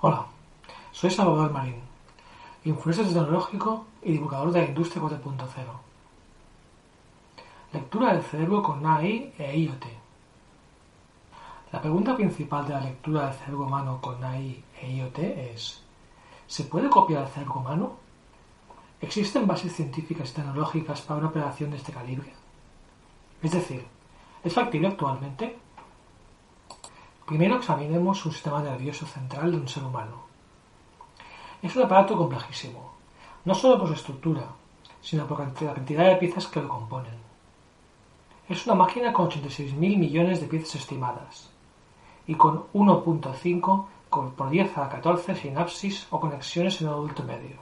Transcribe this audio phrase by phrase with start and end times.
[0.00, 0.26] Hola,
[0.92, 1.74] soy Salvador Marín
[2.64, 5.48] influencer tecnológico y divulgador de la industria 4.0.
[7.72, 9.84] Lectura del cerebro con AI e IoT.
[11.72, 15.82] La pregunta principal de la lectura del cerebro humano con AI e IoT es
[16.46, 17.96] ¿se puede copiar el cerebro humano?
[19.00, 22.32] ¿Existen bases científicas y tecnológicas para una operación de este calibre?
[23.42, 23.84] Es decir,
[24.44, 25.58] ¿es factible actualmente?
[27.28, 30.28] Primero examinemos un sistema nervioso central de un ser humano
[31.60, 32.92] es un aparato complejísimo,
[33.44, 34.46] no solo por su estructura,
[35.02, 37.18] sino por la cantidad de piezas que lo componen.
[38.48, 41.50] Es una máquina con 86.000 millones de piezas estimadas
[42.26, 43.86] y con 1.5
[44.36, 47.56] por 10 a 14 sinapsis o conexiones en el adulto medio.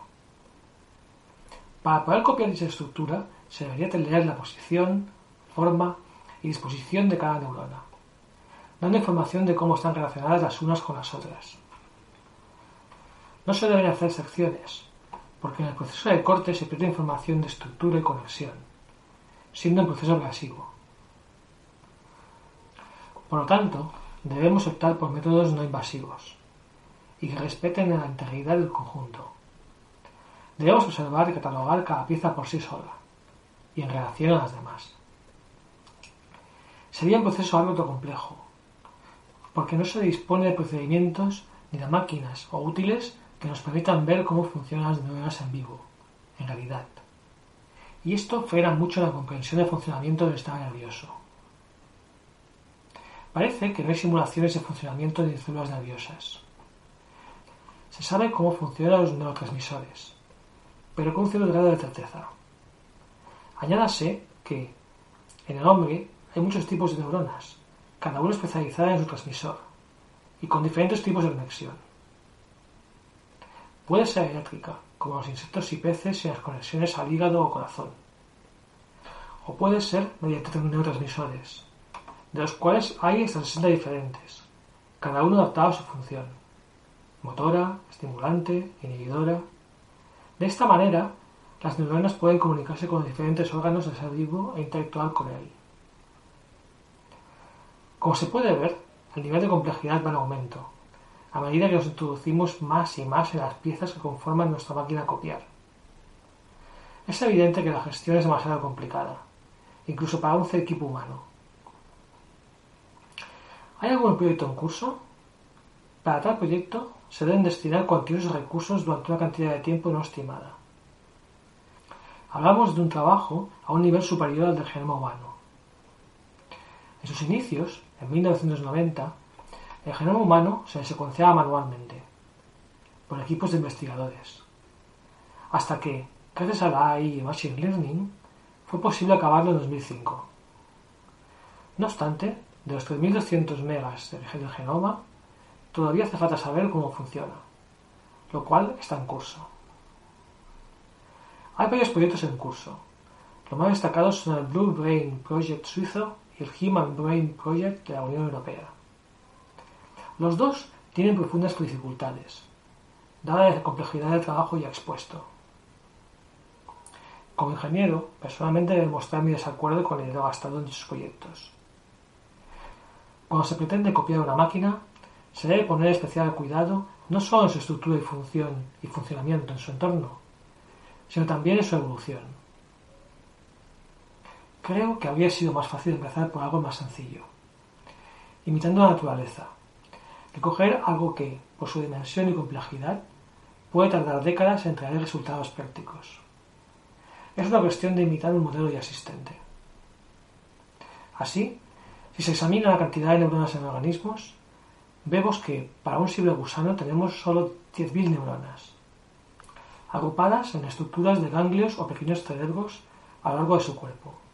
[1.82, 5.08] Para poder copiar dicha estructura, se debería tener la posición,
[5.54, 5.96] forma
[6.42, 7.82] y disposición de cada neurona,
[8.80, 11.56] dando información de cómo están relacionadas las unas con las otras.
[13.46, 14.84] No se deben hacer secciones,
[15.40, 18.54] porque en el proceso de corte se pierde información de estructura y conexión,
[19.52, 20.66] siendo un proceso pasivo.
[23.28, 23.92] Por lo tanto,
[24.24, 26.36] debemos optar por métodos no invasivos
[27.20, 29.32] y que respeten la integridad del conjunto.
[30.58, 32.92] Debemos observar y catalogar cada pieza por sí sola
[33.74, 34.94] y en relación a las demás.
[36.90, 38.45] Sería un proceso algo complejo,
[39.56, 44.22] porque no se dispone de procedimientos ni de máquinas o útiles que nos permitan ver
[44.22, 45.80] cómo funcionan las neuronas en vivo,
[46.38, 46.84] en realidad.
[48.04, 51.08] Y esto frena mucho la comprensión del funcionamiento del estado nervioso.
[53.32, 56.40] Parece que no hay simulaciones de funcionamiento de células nerviosas.
[57.88, 60.12] Se sabe cómo funcionan los neurotransmisores,
[60.94, 62.28] pero con un cierto grado de certeza.
[63.56, 64.70] Añádase que
[65.48, 67.55] en el hombre hay muchos tipos de neuronas,
[67.98, 69.58] cada uno especializada en su transmisor
[70.40, 71.72] y con diferentes tipos de conexión.
[73.86, 77.90] Puede ser eléctrica, como los insectos y peces y las conexiones al hígado o corazón.
[79.46, 81.64] O puede ser mediante neurotransmisores,
[82.32, 84.42] de los cuales hay hasta 60 diferentes,
[84.98, 86.26] cada uno adaptado a su función.
[87.22, 89.40] Motora, estimulante, inhibidora.
[90.38, 91.12] De esta manera,
[91.62, 95.50] las neuronas pueden comunicarse con los diferentes órganos del ser vivo e interactuar con él.
[98.06, 98.78] Como se puede ver,
[99.16, 100.64] el nivel de complejidad va en aumento,
[101.32, 105.02] a medida que nos introducimos más y más en las piezas que conforman nuestra máquina
[105.02, 105.40] a copiar.
[107.08, 109.16] Es evidente que la gestión es demasiado complicada,
[109.88, 111.20] incluso para un equipo humano.
[113.80, 115.00] ¿Hay algún proyecto en curso?
[116.04, 120.54] Para tal proyecto se deben destinar cuantiosos recursos durante una cantidad de tiempo no estimada.
[122.30, 125.34] Hablamos de un trabajo a un nivel superior al del genoma humano.
[127.02, 129.12] En sus inicios, en 1990,
[129.86, 132.02] el genoma humano se secuenciaba manualmente
[133.08, 134.42] por equipos de investigadores,
[135.52, 138.10] hasta que, gracias a la AI y Machine Learning,
[138.66, 140.26] fue posible acabarlo en 2005.
[141.78, 145.02] No obstante, de los 3.200 megas del genoma,
[145.70, 147.34] todavía hace falta saber cómo funciona,
[148.32, 149.46] lo cual está en curso.
[151.56, 152.76] Hay varios proyectos en curso.
[153.50, 158.02] Los más destacados son el Blue Brain Project suizo el Human Brain Project de la
[158.02, 158.68] Unión Europea.
[160.18, 162.42] Los dos tienen profundas dificultades,
[163.22, 165.24] dada la complejidad del trabajo ya expuesto.
[167.34, 171.52] Como ingeniero, personalmente debo mostrar mi desacuerdo con el dinero gastado en sus proyectos.
[173.28, 174.78] Cuando se pretende copiar una máquina,
[175.32, 179.58] se debe poner especial cuidado no solo en su estructura y función y funcionamiento en
[179.58, 180.18] su entorno,
[181.08, 182.22] sino también en su evolución.
[184.66, 187.22] Creo que habría sido más fácil empezar por algo más sencillo,
[188.46, 189.46] imitando la naturaleza,
[190.40, 193.00] coger algo que, por su dimensión y complejidad,
[193.70, 196.20] puede tardar décadas en traer resultados prácticos.
[197.36, 199.38] Es una cuestión de imitar un modelo ya existente.
[201.16, 201.60] Así,
[202.16, 204.34] si se examina la cantidad de neuronas en organismos,
[205.04, 208.72] vemos que para un simple gusano tenemos solo 10.000 neuronas,
[209.92, 212.80] agrupadas en estructuras de ganglios o pequeños cerebros
[213.22, 214.25] a lo largo de su cuerpo.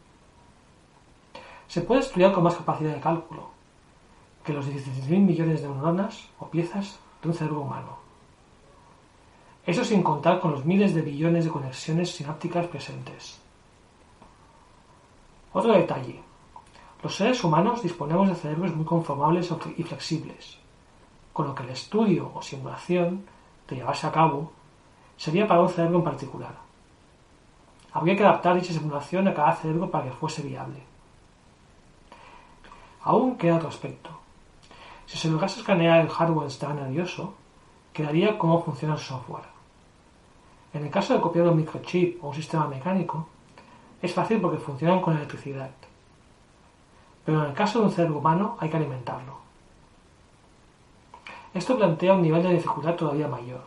[1.73, 3.49] Se puede estudiar con más capacidad de cálculo,
[4.45, 7.97] que los 16.000 millones de neuronas o piezas de un cerebro humano.
[9.65, 13.41] Eso sin contar con los miles de billones de conexiones sinápticas presentes.
[15.55, 16.21] Otro detalle.
[17.03, 20.59] Los seres humanos disponemos de cerebros muy conformables y flexibles,
[21.33, 23.25] con lo que el estudio o simulación
[23.67, 24.53] de llevarse a cabo
[25.17, 26.55] sería para un cerebro en particular.
[27.95, 30.92] Habría que adaptar dicha simulación a cada cerebro para que fuese viable.
[33.05, 34.11] Aún queda otro aspecto.
[35.07, 37.35] Si se lograse escanear el hardware del nervioso,
[37.93, 39.45] quedaría cómo funciona el software.
[40.73, 43.29] En el caso de copiar un microchip o un sistema mecánico,
[44.01, 45.71] es fácil porque funcionan con electricidad.
[47.25, 49.43] Pero en el caso de un cerebro humano hay que alimentarlo.
[51.53, 53.63] Esto plantea un nivel de dificultad todavía mayor.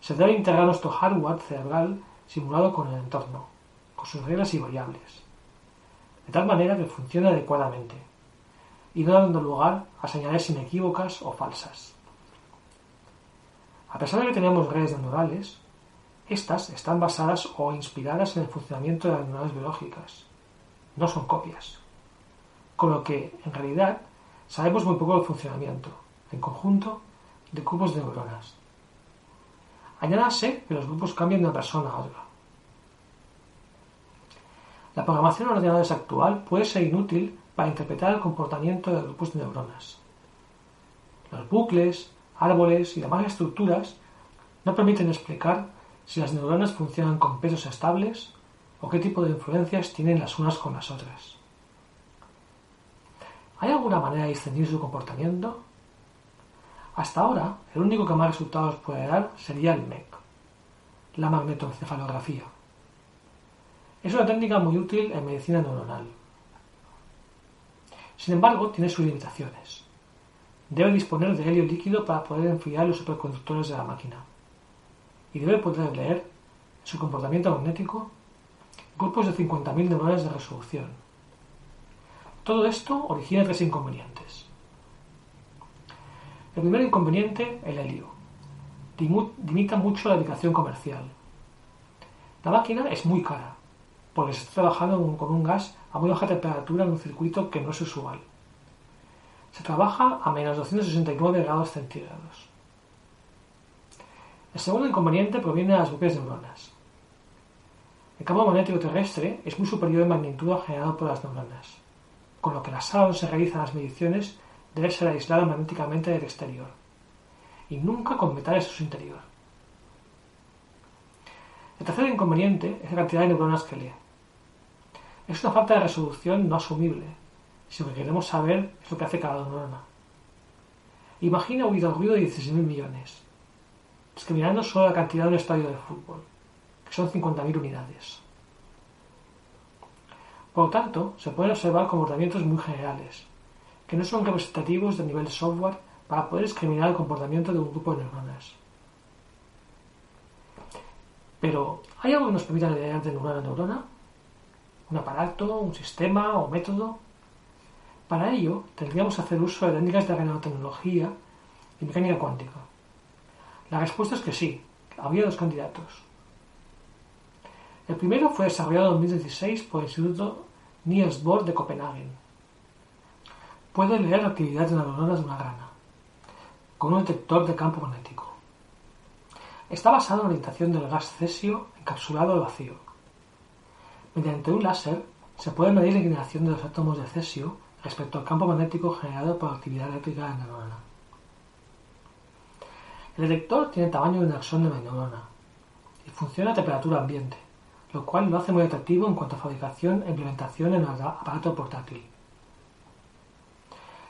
[0.00, 3.46] Se debe integrar nuestro hardware cerebral simulado con el entorno,
[3.96, 5.22] con sus reglas y variables,
[6.26, 7.96] de tal manera que funcione adecuadamente,
[8.96, 11.92] y dando lugar a señales inequívocas o falsas.
[13.92, 15.58] A pesar de que tenemos redes neurales,
[16.30, 20.24] estas están basadas o inspiradas en el funcionamiento de las neuronas biológicas.
[20.96, 21.78] No son copias.
[22.74, 24.00] Con lo que, en realidad,
[24.48, 25.90] sabemos muy poco del funcionamiento,
[26.32, 27.02] en conjunto,
[27.52, 28.54] de grupos de neuronas.
[30.00, 32.22] Añádase que los grupos cambian de una persona a otra.
[34.94, 39.40] La programación en ordenadores actual puede ser inútil para interpretar el comportamiento de grupos de
[39.40, 39.98] neuronas.
[41.32, 43.96] Los bucles, árboles y demás estructuras
[44.64, 45.66] no permiten explicar
[46.04, 48.34] si las neuronas funcionan con pesos estables
[48.80, 51.36] o qué tipo de influencias tienen las unas con las otras.
[53.58, 55.62] ¿Hay alguna manera de discernir su comportamiento?
[56.94, 60.06] Hasta ahora, el único que más resultados puede dar sería el MEC,
[61.16, 62.42] la magnetoencefalografía.
[64.02, 66.06] Es una técnica muy útil en medicina neuronal.
[68.16, 69.84] Sin embargo, tiene sus limitaciones.
[70.68, 74.16] Debe disponer de helio líquido para poder enfriar los superconductores de la máquina
[75.32, 76.24] y debe poder leer
[76.82, 78.10] su comportamiento magnético
[78.98, 80.86] grupos de 50.000 neuronas de resolución.
[82.42, 84.46] Todo esto origina tres inconvenientes.
[86.54, 88.06] El primer inconveniente, el helio.
[88.98, 91.04] Limita mucho la aplicación comercial.
[92.44, 93.56] La máquina es muy cara,
[94.14, 97.60] porque se está trabajando con un gas a muy baja temperatura en un circuito que
[97.60, 98.18] no es usual.
[99.50, 102.50] Se trabaja a menos 269 grados centígrados.
[104.52, 106.72] El segundo inconveniente proviene de las propias neuronas.
[108.18, 111.78] El campo magnético terrestre es muy superior en magnitud al generado por las neuronas,
[112.42, 114.38] con lo que la sala donde se realizan las mediciones
[114.74, 116.68] debe ser aislada magnéticamente del exterior,
[117.70, 119.20] y nunca con metales en su interior.
[121.80, 123.92] El tercer inconveniente es la cantidad de neuronas que lee.
[125.28, 127.06] Es una falta de resolución no asumible,
[127.68, 129.80] si lo que queremos saber es lo que hace cada neurona.
[131.20, 133.26] Imagina oído el ruido de 16.000 millones
[134.16, 136.22] discriminando solo la cantidad de un estadio de fútbol,
[136.86, 138.18] que son 50.000 unidades.
[140.54, 143.26] Por lo tanto, se pueden observar comportamientos muy generales,
[143.86, 145.76] que no son representativos del nivel de software
[146.08, 148.54] para poder discriminar el comportamiento de un grupo de neuronas.
[151.38, 153.84] Pero, ¿hay algo que nos permita leer de neurona a neurona?
[154.90, 156.98] ¿Un aparato, un sistema o método?
[158.08, 161.10] Para ello, tendríamos que hacer uso de técnicas de nanotecnología
[161.80, 162.60] y mecánica cuántica.
[163.70, 164.60] La respuesta es que sí,
[164.96, 166.06] había dos candidatos.
[167.88, 170.44] El primero fue desarrollado en 2016 por el Instituto
[170.84, 172.06] Niels Bohr de Copenhague.
[173.72, 175.68] Puede leer la actividad de las neuronas de una rana,
[176.78, 178.34] con un detector de campo magnético.
[179.68, 182.85] Está basado en la orientación del gas cesio encapsulado al vacío.
[184.16, 185.04] Mediante un láser
[185.36, 189.38] se puede medir la inclinación de los átomos de cesio respecto al campo magnético generado
[189.38, 190.76] por la actividad eléctrica de la neurona.
[193.18, 195.22] El detector tiene tamaño de un axón de neurona
[196.06, 197.36] y funciona a temperatura ambiente,
[197.92, 201.54] lo cual lo hace muy atractivo en cuanto a fabricación e implementación en el aparato
[201.54, 202.02] portátil.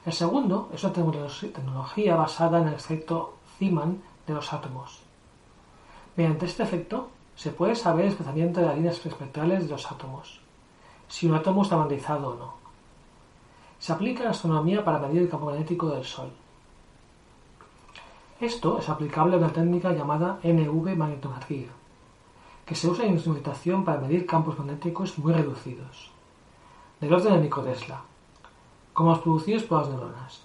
[0.04, 5.00] El segundo es una tecnología basada en el efecto Zeeman de los átomos.
[6.14, 10.40] Mediante este efecto se puede saber el desplazamiento de las líneas espectrales de los átomos,
[11.06, 12.54] si un átomo está bandizado o no.
[13.78, 16.32] Se aplica en astronomía para medir el campo magnético del Sol.
[18.40, 21.68] Esto es aplicable a una técnica llamada NV magnetometría,
[22.64, 26.10] que se usa en instrumentación para medir campos magnéticos muy reducidos,
[27.00, 28.00] del orden de microtesla,
[28.94, 30.42] como los producidos por las neuronas.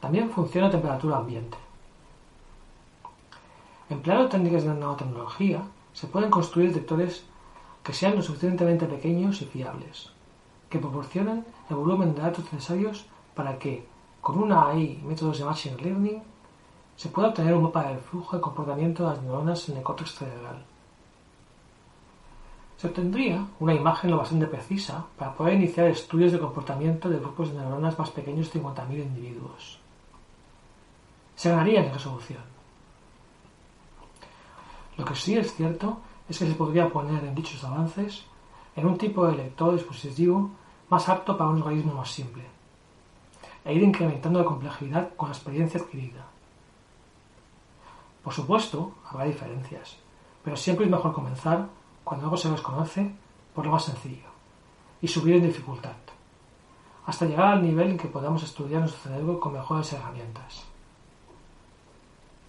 [0.00, 1.56] También funciona a temperatura ambiente.
[3.92, 5.60] Empleando técnicas de nanotecnología,
[5.92, 7.24] se pueden construir detectores
[7.84, 10.08] que sean lo suficientemente pequeños y fiables,
[10.70, 13.86] que proporcionen el volumen de datos necesarios para que,
[14.22, 16.22] con una AI y métodos de Machine Learning,
[16.96, 20.14] se puede obtener un mapa del flujo de comportamiento de las neuronas en el córtex
[20.14, 20.64] cerebral.
[22.78, 27.52] Se obtendría una imagen lo bastante precisa para poder iniciar estudios de comportamiento de grupos
[27.52, 29.78] de neuronas más pequeños de 50.000 individuos.
[31.36, 32.51] Se ganaría en resolución.
[34.96, 38.24] Lo que sí es cierto es que se podría poner en dichos avances
[38.76, 40.50] en un tipo de lector dispositivo
[40.88, 42.44] más apto para un organismo más simple,
[43.64, 46.26] e ir incrementando la complejidad con la experiencia adquirida.
[48.22, 49.96] Por supuesto, habrá diferencias,
[50.44, 51.68] pero siempre es mejor comenzar,
[52.04, 53.14] cuando algo se desconoce,
[53.54, 54.28] por lo más sencillo,
[55.00, 55.96] y subir en dificultad,
[57.06, 60.71] hasta llegar al nivel en que podamos estudiar nuestro cerebro con mejores herramientas.